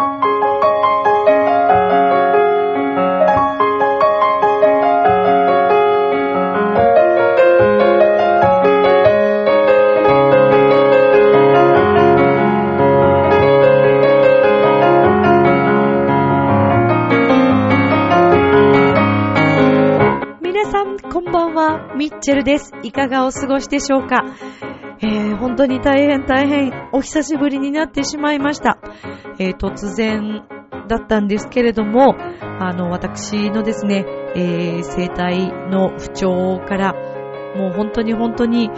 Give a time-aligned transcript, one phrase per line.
[0.00, 0.08] 皆
[20.64, 21.92] さん、こんばんは。
[21.94, 22.72] ミッチェルです。
[22.82, 24.24] いかがお過ごしでしょうか？
[25.02, 28.78] えー、本当に大変大変お久しぶりになってしまいました。
[29.40, 30.46] えー、突然
[30.86, 32.14] だったんですけれども、
[32.60, 34.04] あの、私のですね、
[34.36, 36.92] えー、生体の不調から、
[37.56, 38.70] もう本当に本当に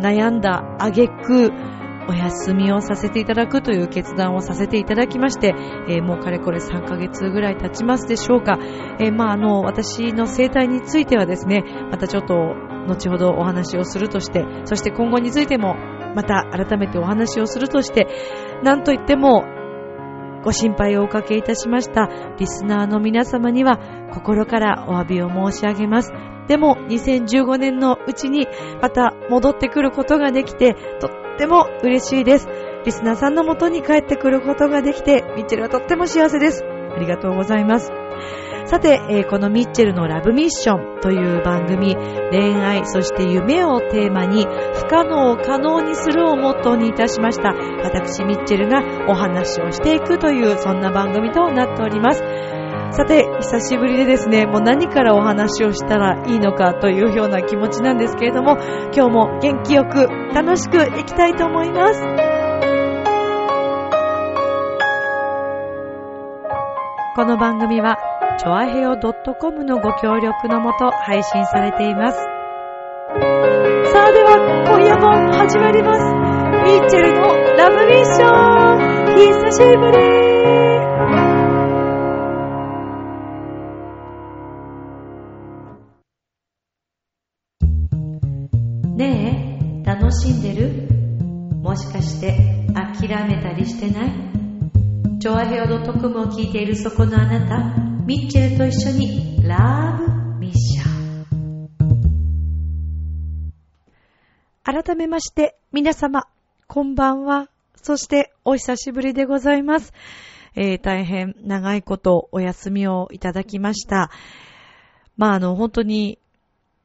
[0.00, 1.52] 悩んだ挙句、
[2.10, 5.54] お休みをさせていただくという決断をさせていただきまして、
[5.88, 8.58] えーもうかれこれ3ヶ月ぐらい経ちますでしょうか。
[8.98, 12.34] えーまあ、あの、私の生態についてはですね、またちょっと
[12.88, 15.76] 後ほどお話をするとして、そして今後についても
[16.16, 18.08] また改めてお話をするとして、
[18.64, 19.44] なんといっても
[20.48, 23.78] ご心配をおかけいたしましたリスナーの皆様には
[24.14, 26.10] 心からお詫びを申し上げます。
[26.48, 28.46] でも2015年のうちに
[28.80, 32.48] また戻ってくることができてとっても嬉しいです。
[32.86, 36.77] リスナーさんのもとに帰ってくることができてミッチェルはとっても幸せです。
[36.98, 37.92] ありがとうございます。
[38.64, 41.96] さて、えーこのミッチェルのラブミッションという番組、
[42.30, 47.54] 恋愛、そして夢をテーマに、不可能を可能にするをモットーにいたしました。
[47.82, 52.22] 私、ミッチェルがお話をしていくという、そんな番組となっております。
[52.90, 58.56] さて、久しぶりでですね、もう何からお話をしたらいいのかというような気持ちなんですけれども、
[58.94, 62.37] 今日も元気よく楽しくいきたいと思います。
[67.18, 67.98] この番組は、
[68.38, 72.16] チョアヘオ .com のご協力のもと配信されています。
[72.16, 72.22] さ
[74.04, 74.36] あでは、
[74.68, 76.04] 今夜も始まります。
[76.62, 78.28] ミッチェルのラブミッション
[79.16, 79.98] 久しぶり
[88.96, 90.86] ねえ、楽しんでる？
[91.64, 92.36] もしかして
[92.72, 94.37] 諦めたりしてない？
[95.20, 97.58] チョアヘオ .com を聞いているそこのあなた、
[98.06, 100.06] ミッチェルと一緒にラブ
[100.38, 100.88] ミッショ
[101.34, 101.68] ン。
[104.62, 106.28] 改めまして、皆様、
[106.68, 107.48] こんばんは。
[107.74, 109.92] そして、お久しぶりでございます。
[110.54, 114.12] えー大変長いことお休みをいただきました。
[115.16, 116.20] まあ、あの、本当に、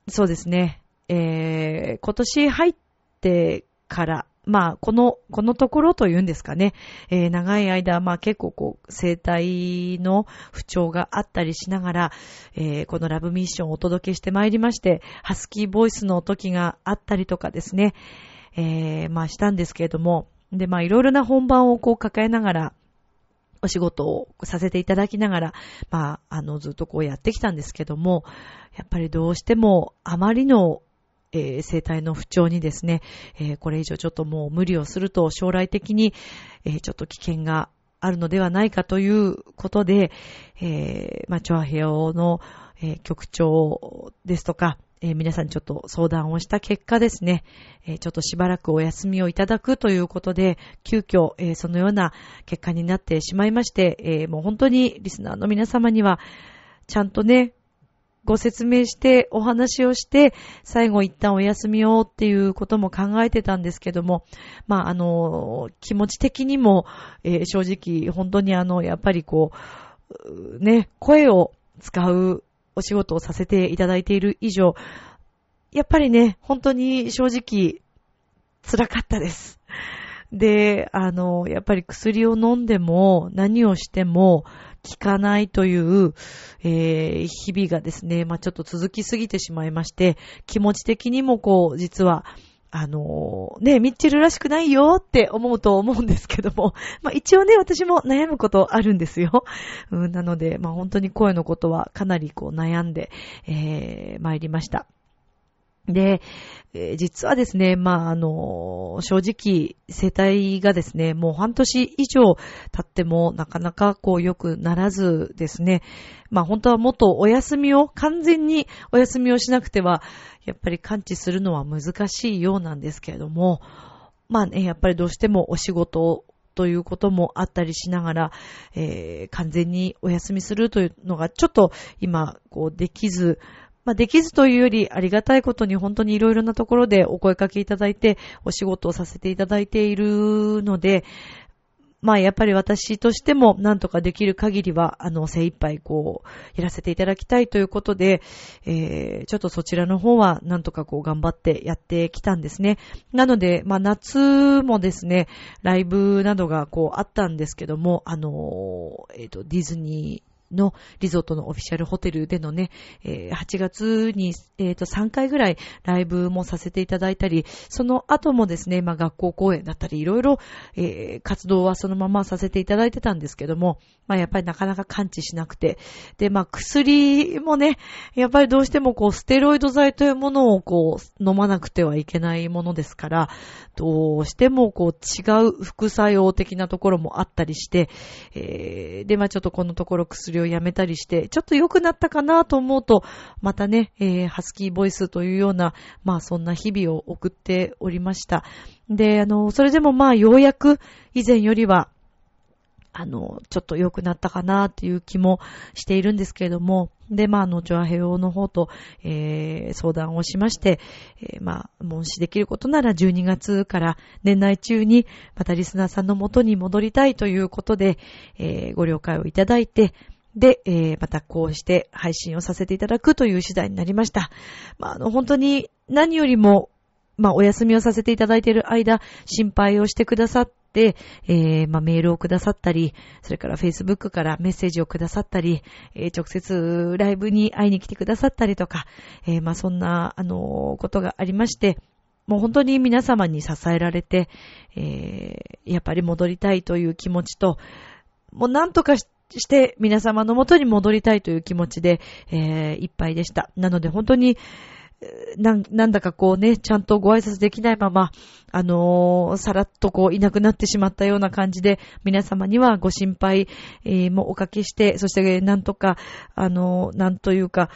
[0.08, 2.74] そうですね、えー今年入っ
[3.22, 6.74] てから、まあ、この、このところというんですかね、
[7.10, 12.12] えー長い間、まあ結構こう、生体の不調があったりしながら、
[12.56, 17.94] えーこのラブミッションをお届けしてまいりまして、ハスキーボイスの時があったりとかですね、
[18.58, 22.74] えーまあしたんですけれども、で、まあいろいろな本番をこう抱えながら、
[23.62, 25.54] お仕事をさせていただきながら、
[25.90, 28.26] まあ、あの、ずっとこうやってきたんですけども、
[28.78, 30.82] やっぱりどうしてもあまりの、
[31.34, 33.02] えー生体の不調にですね、
[33.40, 36.14] えーこれ以上ちょっともう無理をすると将来的に、
[36.64, 40.12] えーちょっと危険があるのではないかということで、
[40.62, 42.40] えーまあ、チョアヘオの、
[42.82, 47.44] えー局長ですとか、えー皆さんにちょっと相談をした結果ですね、
[47.88, 52.14] えーちょっとしばらくお休みをいただくということで、急遽、えーそのような
[52.46, 56.20] 結果になってしまいまして、えもう本当にリスナーの皆様には、
[56.88, 57.54] ちゃんとね、
[58.26, 64.24] ご説明して、お話をして、最後一旦お休みをっていうことも考えてたんですけども、
[64.68, 66.86] まあ、あの、気持ち的にも、
[67.24, 72.44] えー正直、本当にあの、やっぱりこう、ね、声を使う
[72.76, 74.76] お仕事をさせていただいている以上、
[75.72, 77.82] やっぱりね、本当に正直、
[78.70, 79.60] 辛かったです。
[80.32, 84.46] で、あの、やっぱり薬を飲んでも、何をしても、
[84.84, 86.14] 効かないという、
[86.64, 92.26] えー日々がですね、まあ、ちょっと続きすぎてしまいまして、気持ち的にもこう、実は、
[92.76, 96.74] あのね、ミッチェルらしくないよって思うと思うんですけども、
[97.04, 99.44] まあ、一応ね、私も悩むことあるんですよ。
[99.92, 103.12] うん、なので、まあ、本当に声のことはかなりこう悩んで、
[103.48, 104.88] えー、参りました。
[105.88, 106.22] で、
[106.74, 112.36] え実はですね、まあ、あの、正直、生体がですね、もう半年以上
[112.72, 115.82] 経っても、なかなかこう良くならずですね、
[116.32, 120.02] まあ、本当はもっとお休みを、完全にお休みをしなくては、
[120.46, 123.62] やっぱり感知するのは難しいようなんですけれども、
[124.30, 126.24] まあね、やっぱりどうしてもお仕事
[126.56, 128.32] ということもあったりしながら、
[128.74, 133.40] えー完全にお休みするというのがちょっと今、こうできず、
[133.86, 141.04] まあ、できずというよりありがたいことに本当にいろいろなところでお声かけいただいてお仕事をさせていただいているので、
[142.04, 146.28] まあやっぱり私としてもなんとかできる限りは、あの、精一杯こう、
[146.58, 148.22] やらせていただきたいということで、
[148.66, 152.78] えー、ちょっとそちらの方はなんとかこう頑張ってやってきたんですね。
[153.14, 155.30] なので、まあ夏もですね、
[155.62, 162.70] ライブなどがこうあったんですけども、あの、えっ、ー、と、ディズニー、のリゾートのオフィシャルホテルでのね、
[163.04, 170.40] えー、8月に、えー、と3回ぐらいライブもさせていただいたり、その後もですね、まあ学校公演だったり、いろいろ、
[170.76, 175.78] えー、活動はそのままさせていただいてたんですけども、まあやっぱりなかなか感知しなくて、
[176.18, 177.78] で、まあ薬もね、
[178.16, 183.30] やっぱりどうしてもこうステロイド剤というものをこう飲まなくてはいけないものですから、
[183.76, 187.90] どうしてもこう違う副作用的なところもあったりして、
[188.36, 193.04] えー、で、まあちょっとこのところ薬ををやめたりして、ちょっと良くなったかなと思うと、
[193.42, 195.74] またね、えー、ハスキーボイスというような、
[196.04, 198.44] まあそんな日々を送っておりました。
[198.90, 200.80] で、あの、それでもまあようやく
[201.14, 201.90] 以前よりは、
[202.96, 205.40] あの、ちょっと良くなったかなっていう気も
[205.74, 208.70] しているんですけれども、で、まあ、あの、ジョアヘオの方と、
[209.04, 210.80] えー、相談をしまして、
[211.20, 217.98] えー、まあ、申しできることなら12月から年内中に、またリスナーさんの元に戻りたいということで、
[218.38, 219.94] えー、ご了解をいただいて、
[220.36, 224.30] で、えー、またこうして配信をさせていただくという次第になりました。
[224.80, 226.70] まあ、あの、本当に何よりも、
[227.18, 230.96] まあ、お休みをさせていただいている間、心配をしてくださって、
[231.28, 235.62] えー、まあ、メールをくださったり、それから Facebook からメッセージをくださったり、
[235.94, 238.86] えー、直接ライブに会いに来てくださったりとか、
[239.28, 241.78] えー、まあ、そんな、あのことがありまして、
[242.26, 244.30] もう本当に皆様に支えられて、
[244.76, 247.60] えー、やっぱり戻りたいという気持ちと、
[248.32, 252.00] もうなんとかしてして皆様のもとに戻りたいという気持ちで、
[252.32, 253.50] えー、いっぱいでした。
[253.56, 254.38] なので本当に、
[255.38, 258.12] ななんだかこうね、ちゃんとご挨拶できないまま、
[258.52, 263.48] あのー、さらっとこういなくなってしまったような感じで、皆様にはご心配、
[263.84, 265.98] えー、もおかけして、そしてなんとか、
[266.36, 267.70] あのー、なんというか、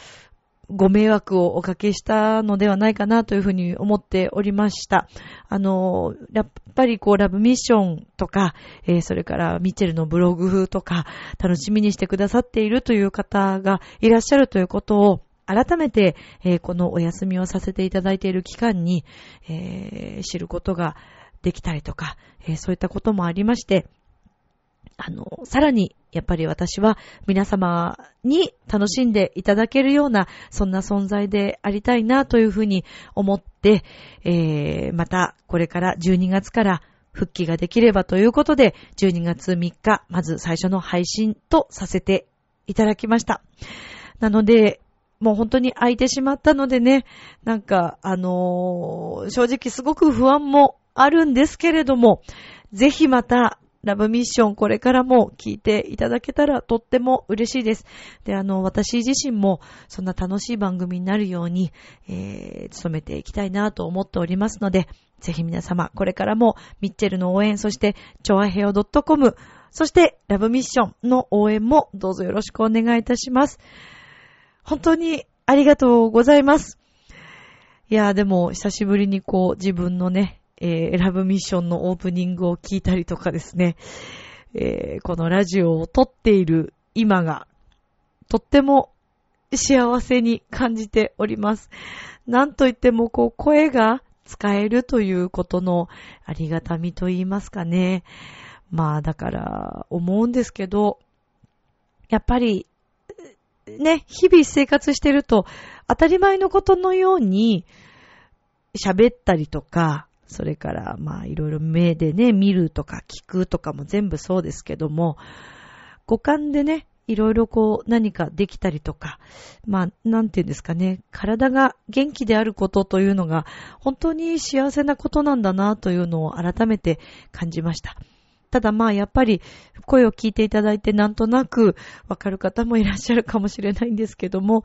[0.69, 5.08] ご迷惑をおかけしたのではないかなというふうに思っておりました。
[5.48, 8.54] あの、やっぱりこうラブミッションとか、
[8.86, 11.06] えー、それからミッチェルのブログとか
[11.40, 19.06] 楽しみにしてくださっているという方がいらっしゃるということを改めて、えー、このお休みをさせていただいている期間に、
[19.48, 20.98] えー、知ることが
[21.42, 23.88] できたりとか、えそういったこともありまして、
[24.98, 26.98] あの、さらに、やっぱり私は
[27.28, 33.84] 皆様に楽しんでいただけるような、そんな存在でありたいなというふうに思って、
[34.24, 36.81] えー、またこれから12月から
[37.12, 42.25] 復帰ができればということで、12月3日、まず最初の配信とさせて
[42.66, 43.44] いただきました。
[44.20, 44.81] なので、
[45.20, 47.06] もう本当に空いてしまったのでね、
[47.44, 52.22] なんか、あのー、正直すごく不安もあるんですけれども、
[52.74, 57.86] ぜひまたラブミッションこれからも聞いていただけたらとっても嬉しいです。
[58.25, 61.72] で、あの、私自身もそんな楽しい番組になるように、
[62.10, 64.88] えー、努めていきたいなと思っておりますので、
[65.22, 69.36] ぜひ皆様、これからもミッチェルの応援、そして、チョアヘオ .com、
[69.72, 73.60] そして、ラブミッションの応援もどうぞよろしくお願いいたします。
[74.63, 76.78] 本当にありがとうございます。
[77.89, 83.75] いや、でも、久しぶりにこう、自分のね、えー、ラブミッションのオープニングを聞いたりとかですね、
[84.54, 87.48] えー、このラジオを撮っている今が、
[88.29, 88.89] とっても
[89.55, 91.70] 幸せに感じております。
[92.25, 95.88] なんといっても、こう、声が使えるということの
[96.25, 98.03] ありがたみと言いますかね。
[98.70, 101.00] まあ、だから、思うんですけど、
[102.10, 102.65] やっぱり、
[103.67, 105.46] ね、日々生活してると、
[105.88, 107.65] 当たり前のことのように、
[108.75, 115.17] 喋ったりとか、それから、まあ、いろいろ目でね、見るとか聞くとかも全部そうですけども、
[116.05, 119.19] 五感でね、いろいろこう何かできたりとか、
[119.65, 123.46] まあ、なんていうんですかね、体が元気であることというのが
[123.79, 127.00] 本当に幸せなことなんだなというのを改めて
[127.31, 127.96] 感じました。
[128.50, 129.41] ただまあやっぱり
[129.86, 131.75] 声を聞いていただいてなんとなく
[132.07, 134.63] わかる方もいらっしゃるかもしれないんですけども、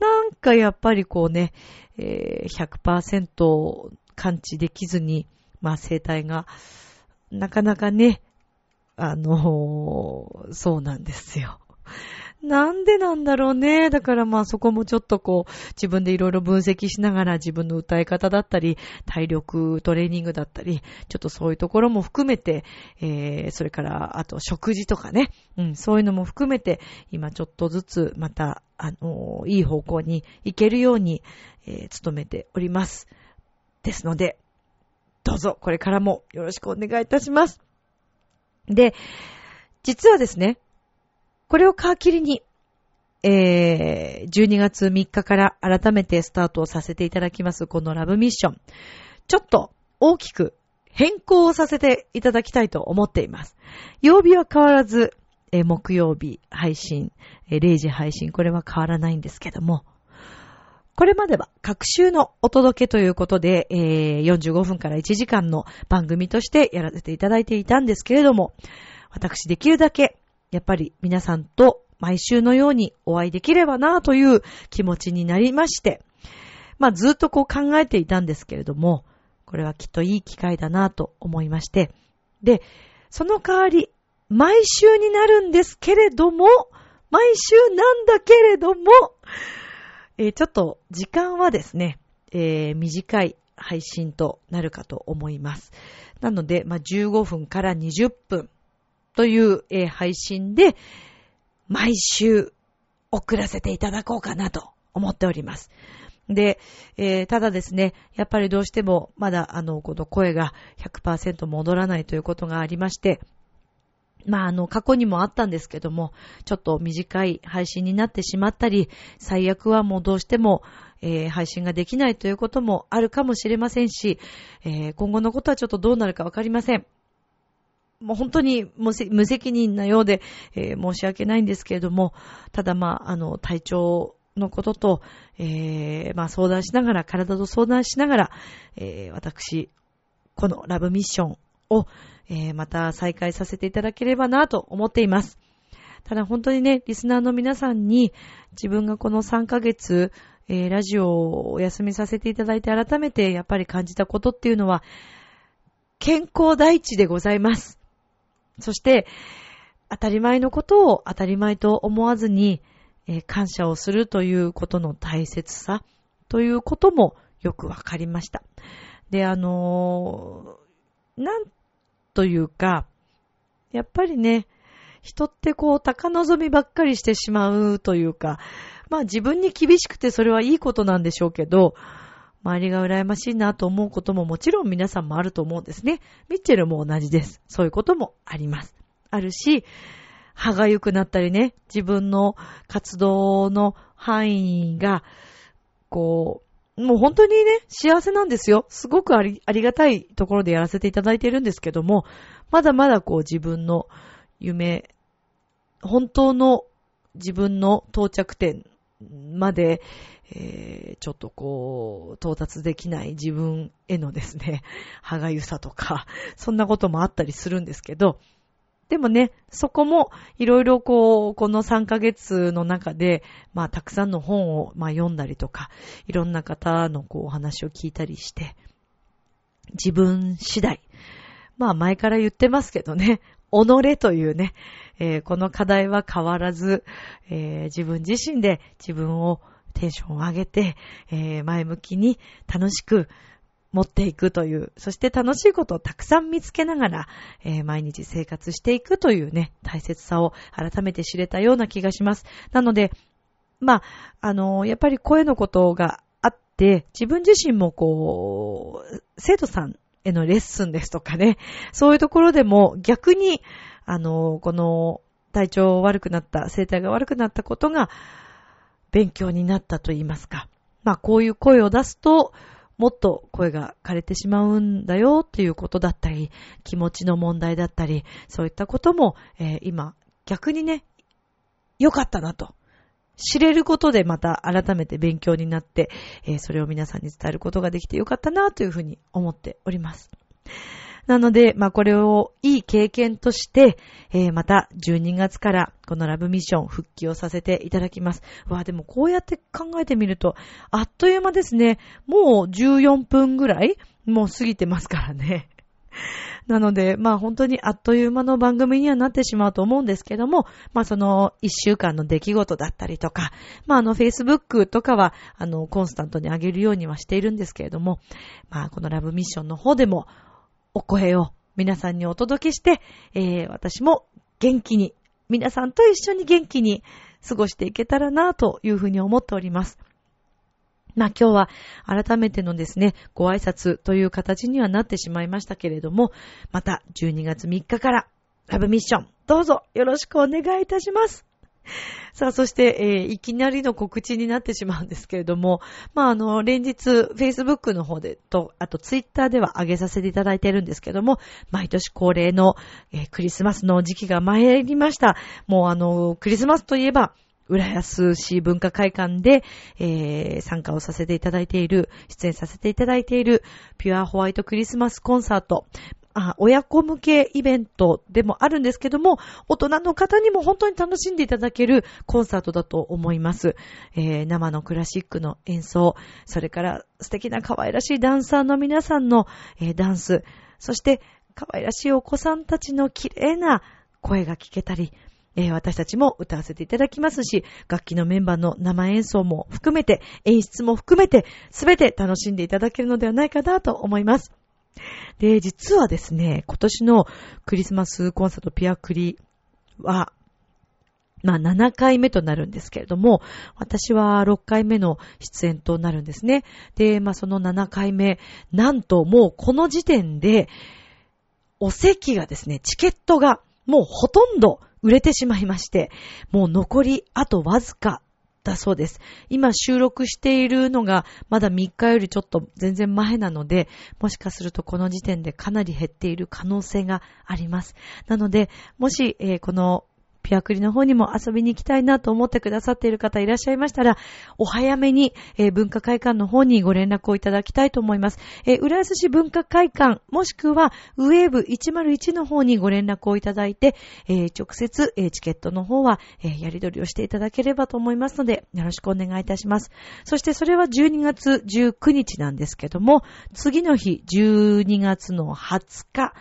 [0.00, 1.52] なんかやっぱりこうね、
[1.96, 5.26] えー、100%感知できずに、
[5.60, 6.46] まあ生態が、
[7.30, 8.20] なかなかね、
[8.96, 11.58] あのー、そうなんですよ。
[12.44, 13.88] なんでなんだろうね。
[13.88, 22.64] だからまあそこもちょっとこう自分でいろいろ分析しながら自分の歌い方だったり、体力トレーニングだったり、ちょっとそういうところも含めて、
[23.00, 26.80] えー、それからあと食事とかね、うん、そういうのも含めて
[27.10, 31.22] 今ちょっとずつまた、あのー、いい方向に行けるように、
[31.66, 33.08] えー、努めております。
[33.84, 34.36] ですので、
[35.22, 37.60] どうぞこれからもよろしくお願いいたします。
[38.66, 38.94] で、
[39.82, 40.58] 実はですね、
[41.48, 42.42] これを皮切りに、
[43.22, 48.60] えー、12月3日から改めてスタートをさせていただきます、このラブミッション。
[49.28, 50.54] ちょっと大きく
[50.90, 53.56] 変更をさせていただきたいと思っています。
[54.00, 55.14] 曜日は変わらず、
[55.52, 57.12] えー、木曜日配信、
[57.50, 59.84] えー、0時配信、これは変わらないんですけども、
[60.96, 68.54] これまでは各週のお届けということで、えー、45分から1時間の番組としてやらせていただいていたんですけれども、
[69.10, 70.16] 私できるだけ、
[70.52, 76.00] やっぱり皆さんと毎週のようにお会いできればなという気持ちになりまして、
[76.78, 79.04] まあずっとこう考えていたんですけれども、
[79.46, 81.90] これはきっといい機会だなと思いまして、
[82.44, 82.62] で、
[83.10, 83.90] その代わり、
[84.28, 86.46] 毎週になるんですけれども、
[87.10, 88.90] 毎週なんだけれども、
[90.18, 91.98] えー、ちょっと時間はですね、
[92.32, 95.72] えー、短い配信となるかと思います。
[96.20, 98.48] なので、まあ、15分から20分
[99.14, 100.76] という、えー、配信で、
[101.68, 102.52] 毎週
[103.10, 105.70] 送らせていただこうかなと思っております。
[106.28, 106.58] で、
[106.96, 113.20] えー、ただですね、やっぱりどうしてもまだあの、この声が100%戻らないということがありまして、
[114.26, 116.12] まあ、あの、過去にもあったんですけども、
[116.44, 118.88] ちょっと短い配信になってしまったり、
[119.18, 120.62] 最悪はもうどうしても、
[121.02, 124.18] えー、配信ができないということもあるかもしれませんし、
[124.64, 126.86] えー、今後のことはちょっとどうなるかわかりません。
[128.00, 130.20] もう本当に無責任なようで、
[130.54, 132.12] えー、申し訳ないんですけれども、
[132.52, 135.02] ただまあ、あの、体調のことと、
[135.38, 138.30] え、まあ相談しながら、体と相談しながら、
[138.76, 139.70] え、私、
[140.34, 141.36] このラブミッション
[141.70, 141.86] を、
[142.28, 145.38] えー、また再開させていただければなと思っています。
[146.04, 148.12] ただ本当にね、リスナーの皆さんに
[148.52, 150.12] 自分がこの3ヶ月、
[150.48, 154.82] えー、ラジオをお休みさせていただいて改めてやっぱり感じたことっていうのは、
[155.98, 157.78] 健康第一でございます。
[158.60, 159.06] そして、
[159.88, 162.62] 当たり前のことを当たり前と思わずに、
[163.06, 165.82] えー、感謝をするということの大切さ
[166.28, 168.42] ということもよくわかりました。
[169.10, 170.63] で、あのー、
[171.16, 171.44] なん
[172.14, 172.86] というか、
[173.72, 174.46] やっぱりね、
[175.02, 178.38] 人ってこう、高望みばっかりしてしまうというか、
[178.88, 181.74] まあ自分に厳しくてそれはいいことなんでしょうけど、
[182.42, 186.00] 周りが羨ましいなと思うことももちろん皆さんもあると思うんですね。
[186.28, 187.40] ミッチェルも同じです。
[187.48, 188.74] そういうこともあります。
[189.10, 189.64] あるし、
[190.34, 195.02] 歯が良くなったりね、自分の活動の範囲が、
[195.88, 198.66] こう、もう本当にね、幸せなんですよ。
[198.68, 202.04] すごくあり、ありがたいところでやらせていただいているんですけども、
[202.50, 203.86] まだまだこう自分の
[204.40, 204.90] 夢、
[205.82, 206.64] 本当の
[207.14, 208.64] 自分の到着点
[209.00, 209.82] まで、
[210.34, 214.62] えー、ちょっとこう、到達できない自分へのですね、
[215.00, 218.18] 歯がゆさとか、そんなこともあったりするんですけど、
[218.94, 225.68] でもね、そこもいろいろこう、この3ヶ月の中で、まあたくさんの本をまあ読んだりとか、
[226.06, 228.54] いろんな方のこうお話を聞いたりして、
[229.72, 230.80] 自分次第。
[231.58, 233.20] まあ前から言ってますけどね、
[233.50, 234.54] 己というね、
[235.00, 236.84] えー、この課題は変わらず、
[237.28, 239.40] えー、自分自身で自分を
[239.72, 240.76] テンションを上げて、
[241.10, 243.08] えー、前向きに楽しく
[243.74, 247.08] 持っていくという、そして楽しいことをたくさん見つけながら、
[247.42, 252.24] えー、毎日生活していくというね、大切さを改めて知れたような気がします。
[252.52, 252.92] なので、
[253.58, 253.82] まあ、
[254.20, 261.36] あのー、やっぱり声のことがあって、自分自身もこう、生徒さんへのレッスンですとかね、
[261.72, 263.42] そういうところでも逆に、
[263.86, 265.00] あのー、この
[265.32, 267.90] 体調悪くなった、生体が悪くなったことが
[268.92, 270.48] 勉強になったと言いますか。
[270.84, 272.32] まあ、こういう声を出すと、
[272.76, 276.30] もっと声が枯れてしまうんだよっていうことだったり、
[276.64, 279.94] 気持ちの問題だったり、そういったことも、えー、今、
[280.26, 280.84] 逆にね、
[281.78, 282.54] 良かったなと。
[283.16, 285.88] 知れることでまた改めて勉強になって、
[286.24, 290.10] えー、それを皆さんに伝えることができて良かったなというふうに思っております。
[291.06, 293.78] なので、まあこれをいい経験として、
[294.12, 298.22] えー、また12月からこのラブミッション復帰をさせていただきます。
[298.48, 300.34] わあ、でもこうやって考えてみると、
[300.70, 301.78] あっという間ですね。
[302.06, 305.48] もう14分ぐらいもう過ぎてますからね。
[306.46, 313.32] なので、まあ本当にあっという間の番組にはなってしまうと思うんですけども、まあその一週間の出来事だったりとか、
[313.66, 317.98] まああの Facebook とかはあのコンスタントに上げるようにはしているんですけれども、
[318.50, 320.06] まあこのラブミッションの方でも
[320.74, 322.80] お声を皆さんにお届けして、
[323.14, 324.06] えー、私も
[324.40, 324.92] 元気に、
[325.28, 326.82] 皆さんと一緒に元気に
[327.26, 329.78] 過ごしていけたらなというふうに思っております。
[330.96, 331.48] まあ今日は
[331.86, 336.12] 改めてのですね、ご挨拶という形にはなってしまいましたけれども、
[336.50, 338.06] また12月3日から
[338.48, 341.24] ラブミッション、どうぞよろしくお願いいたします。
[342.12, 345.60] さあ、そして、えー、いきなりの告知になってしまうんですけれども、
[345.94, 351.18] まあ、あの、連日、Facebook の方でと、あと Twitter では上げさせていただいているんですけども、
[351.50, 352.54] 毎年恒例の、
[352.92, 355.16] えー、クリスマスの時期が参りました。
[355.46, 357.12] もうあの、クリスマスといえば、
[357.46, 359.44] 浦安市文化会館で、
[359.78, 363.42] えー、参加をさせていただいている、出演させていただいている、
[363.76, 365.66] ピュアホワイトクリスマスコンサート。
[366.14, 369.18] あ親子向けイベントでもあるんですけども、
[369.48, 373.56] 大人の方にも本当に楽しんでいただけるコンサートだと思います。
[373.96, 379.26] えー、生のクラシックの演奏、それから素敵な可愛らしいダンサーの皆さんの、
[379.60, 380.24] えー、ダンス、
[380.58, 381.00] そして
[381.34, 383.62] 可愛らしいお子さんたちの綺麗な
[384.00, 384.92] 声が聞けたり、
[385.36, 394.32] え、私たちも歌わせていただきますし、楽器のメンバーの生演奏も含めて、演出も含めて、すべて楽しんでいただけるのではないかなと思います。
[395.18, 397.06] で、実はですね、今年の
[397.46, 399.18] クリスマスコンサートピアクリ
[399.78, 400.12] は、
[401.22, 403.22] まあ7回目となるんですけれども、
[403.56, 406.44] 私は6回目の出演となるんですね。
[406.76, 408.18] で、まあその7回目、
[408.52, 410.48] なんともうこの時点で、
[411.60, 415.90] お席がですね、チケットがもうほとんど売れてしまいまして、
[416.30, 418.02] もう残りあとわずか
[418.44, 419.00] だそうです。
[419.28, 427.74] 今収録しているのがまだ3日よりちょっと全然前なので、もしかするとこの時点でかなり減っている可能性があります。
[428.06, 429.86] なので、もし、えー、この
[430.24, 433.96] ピアクリの方にも遊びに行きたいなと思ってくださっている方いらっしゃいましたら、
[434.38, 438.18] お早めに、えー、文化会館の方にご連絡をいただきたいと思います。
[438.46, 443.76] えー、浦安市文化会館、もしくは、ウェーブ101の方にご連絡をいただいて、
[444.08, 449.70] えー、直接、えチケットの方は、えやり取りをしていただければと思いますので、よろしくお願いいたします。
[450.04, 453.02] そしてそれは12月19日なんですけども、
[453.34, 456.14] 次の日、12月の20日、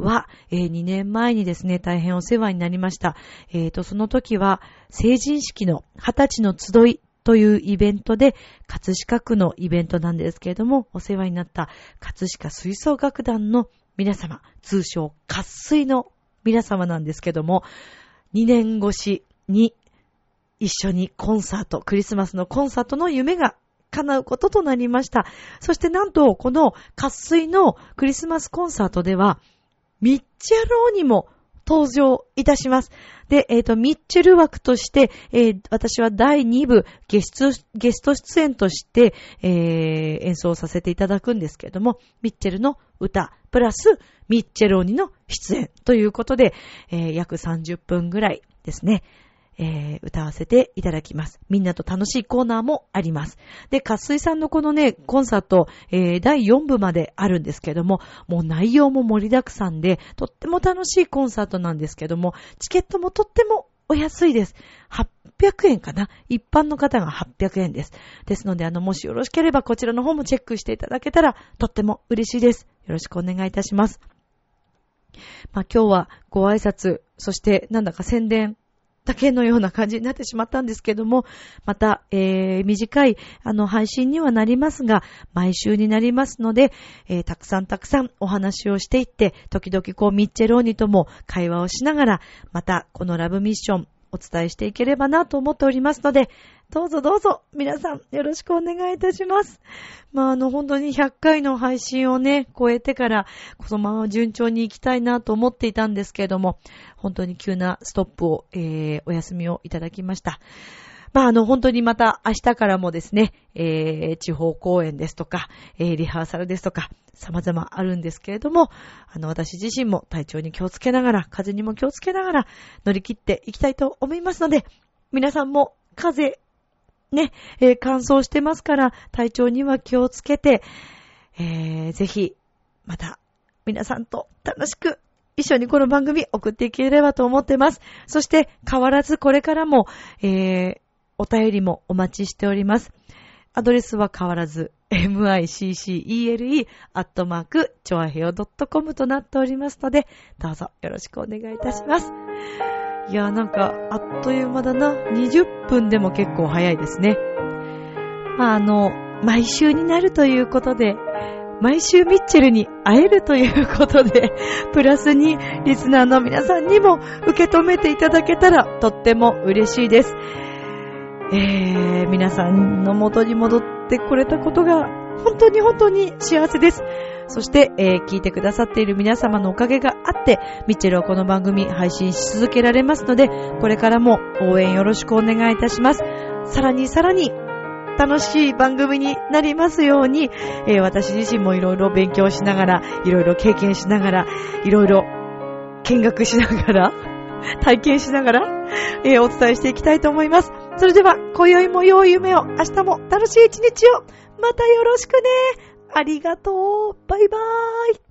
[0.00, 3.16] は、えー、2年前にですね、大変お世話になりました。
[3.50, 8.34] えーと、その時は、成人式の20歳の集いというイベントで、
[8.66, 11.68] 葛飾区のイベントなんですけれども、お世話になった
[12.00, 16.10] 葛飾吹奏楽団の皆様、通称、活水の
[16.44, 17.64] 皆様なんですけども、
[18.34, 19.74] 2年越しに
[20.60, 23.56] 一緒にコンサート、クリスマスのコンサートの夢が
[23.90, 25.26] 叶うこととなりました。
[25.60, 29.38] そしてなんと、この活水のクリスマスコンサートでは、
[30.00, 31.28] ミッチェローニも
[31.66, 32.90] 登場いたします。
[33.28, 46.54] で、えっ、ー、と、ミッチェル枠として、えー、私は第2部ゲスト、ゲスト出演として、えー、演奏させていただくんですけれども、ミッチェルの歌、プラス、ミッチェローニの出演ということで、
[46.90, 49.02] え、約30分ぐらいですね。
[49.58, 51.40] えー、歌わせていただきます。
[51.48, 53.36] みんなと楽しいコーナーもあります。
[53.70, 64.54] で、かっすいさんのこのね、コンサート、えー、第4部まであるんですけども、もう内容も盛りだくさんで、とっても楽しいコンサートなんですけども、チケットもとってもお安いです。
[64.90, 67.92] 800円かな一般の方が800円です。
[68.26, 72.66] ですので、あの、もしよろしければこちらの方もチェックしていただけたら、とっても嬉しいです。
[72.86, 73.98] よろしくお願いいたします。
[75.52, 78.56] まあ、今日はご挨拶、そしてなんだか宣伝
[79.08, 81.24] だけのような感じになってしまったんですけども、
[81.64, 86.72] また、えー、短い、あの、配信にはなりますが、毎週になりますので、
[87.08, 92.20] えー、たくさんたくさんお話をしていって、時々こう、ミッチェローニとも会話をしながら、
[92.52, 96.28] また、このラブミッション、お伝えしていければなと思っておりますので、
[96.70, 99.58] どうぞどうぞ、皆さんよろしくお願いいたします。
[100.12, 103.26] まあ、あの、本当に100回の配信をね、超えてから、
[103.56, 106.58] このまま順調に行きたいなと思っていたんですけれども、
[106.98, 110.40] 本当に急なストップを、えー、お休みをいただきました。
[111.14, 118.68] まあ、あの、本当にまた明日からもですね、えー、地方公演ですとか、えー、リハーサルですとか、様々あるんですけれども、
[119.10, 122.46] あの、私自身も体調に気をつけながら、風にも気をつけながら、
[122.84, 124.66] 乗り切っていきたいと思いますので、
[125.12, 126.38] 皆さんも風、
[127.12, 130.62] ね、えー、乾燥してますから、体調には気をつけて、
[131.38, 132.34] えー、ぜひ、
[132.86, 133.18] また、
[133.64, 134.98] 皆さんと楽しく
[135.36, 137.80] 一緒にこの番組送っていければと思ってます。
[138.06, 139.86] そして変わらずこれからも、
[140.20, 140.78] えー、
[141.16, 142.92] お便りもお待ちしております。
[143.54, 150.06] アドレスは変わらず、miccele アットマーク、ちょあへよ .com となっておりますので、
[150.38, 152.12] どうぞよろしくお願いいたします。
[153.10, 154.92] いやーなんか、あっという間だな。
[154.92, 157.16] 20分でも結構早いですね。
[158.36, 158.90] まああの、
[159.24, 160.94] 毎週になるということで、
[161.60, 164.32] 毎週ミッチェルに会えるということで、
[164.72, 170.14] プラスにリスナーの皆さんにも受け止めていただけたらとっても嬉しいです。
[171.32, 174.86] えー、皆さんの元に戻ってこれたことが
[175.24, 176.82] 本当に本当に幸せです。
[177.28, 183.28] そして、えー、聞いてくださっている皆様のおかげがあって、ミッチェルはこの番組配信し続けられますので、
[183.60, 186.02] これからも応援よろしくお願いいたします。
[186.46, 187.30] さらにさらに、
[187.98, 190.30] 楽しい番組になりますように、
[190.68, 194.26] えー、私自身もいろいろ勉強しながら、いろいろ経験しながら、
[194.64, 195.04] いろいろ
[195.82, 196.92] 見学しながら、
[197.60, 198.66] 体験しながら、
[199.04, 200.52] えー、お伝えしていきたいと思います。
[200.76, 204.04] それでは、今宵も良い夢を、明日も楽しい一日を、
[204.40, 205.28] またよろしくね。
[205.92, 206.96] ありがとう。
[207.08, 208.07] バイバーイ。